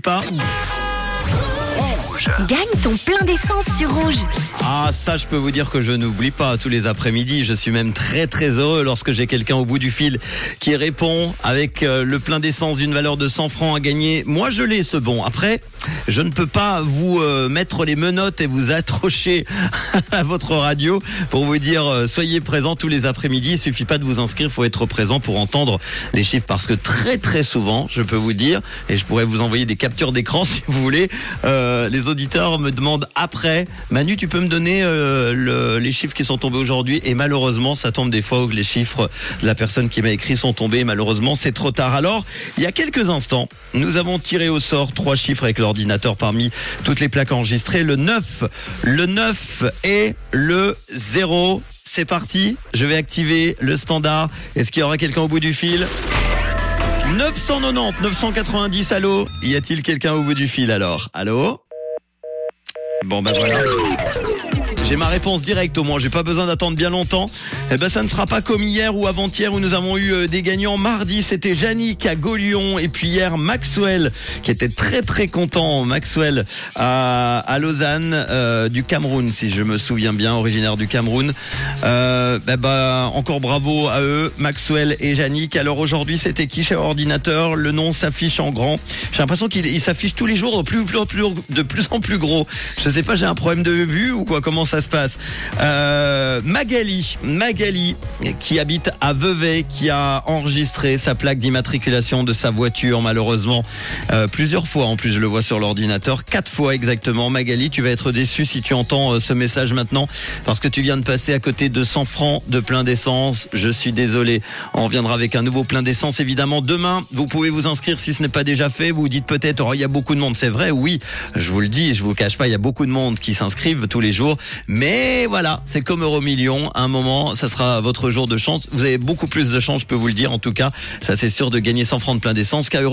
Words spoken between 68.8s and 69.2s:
ou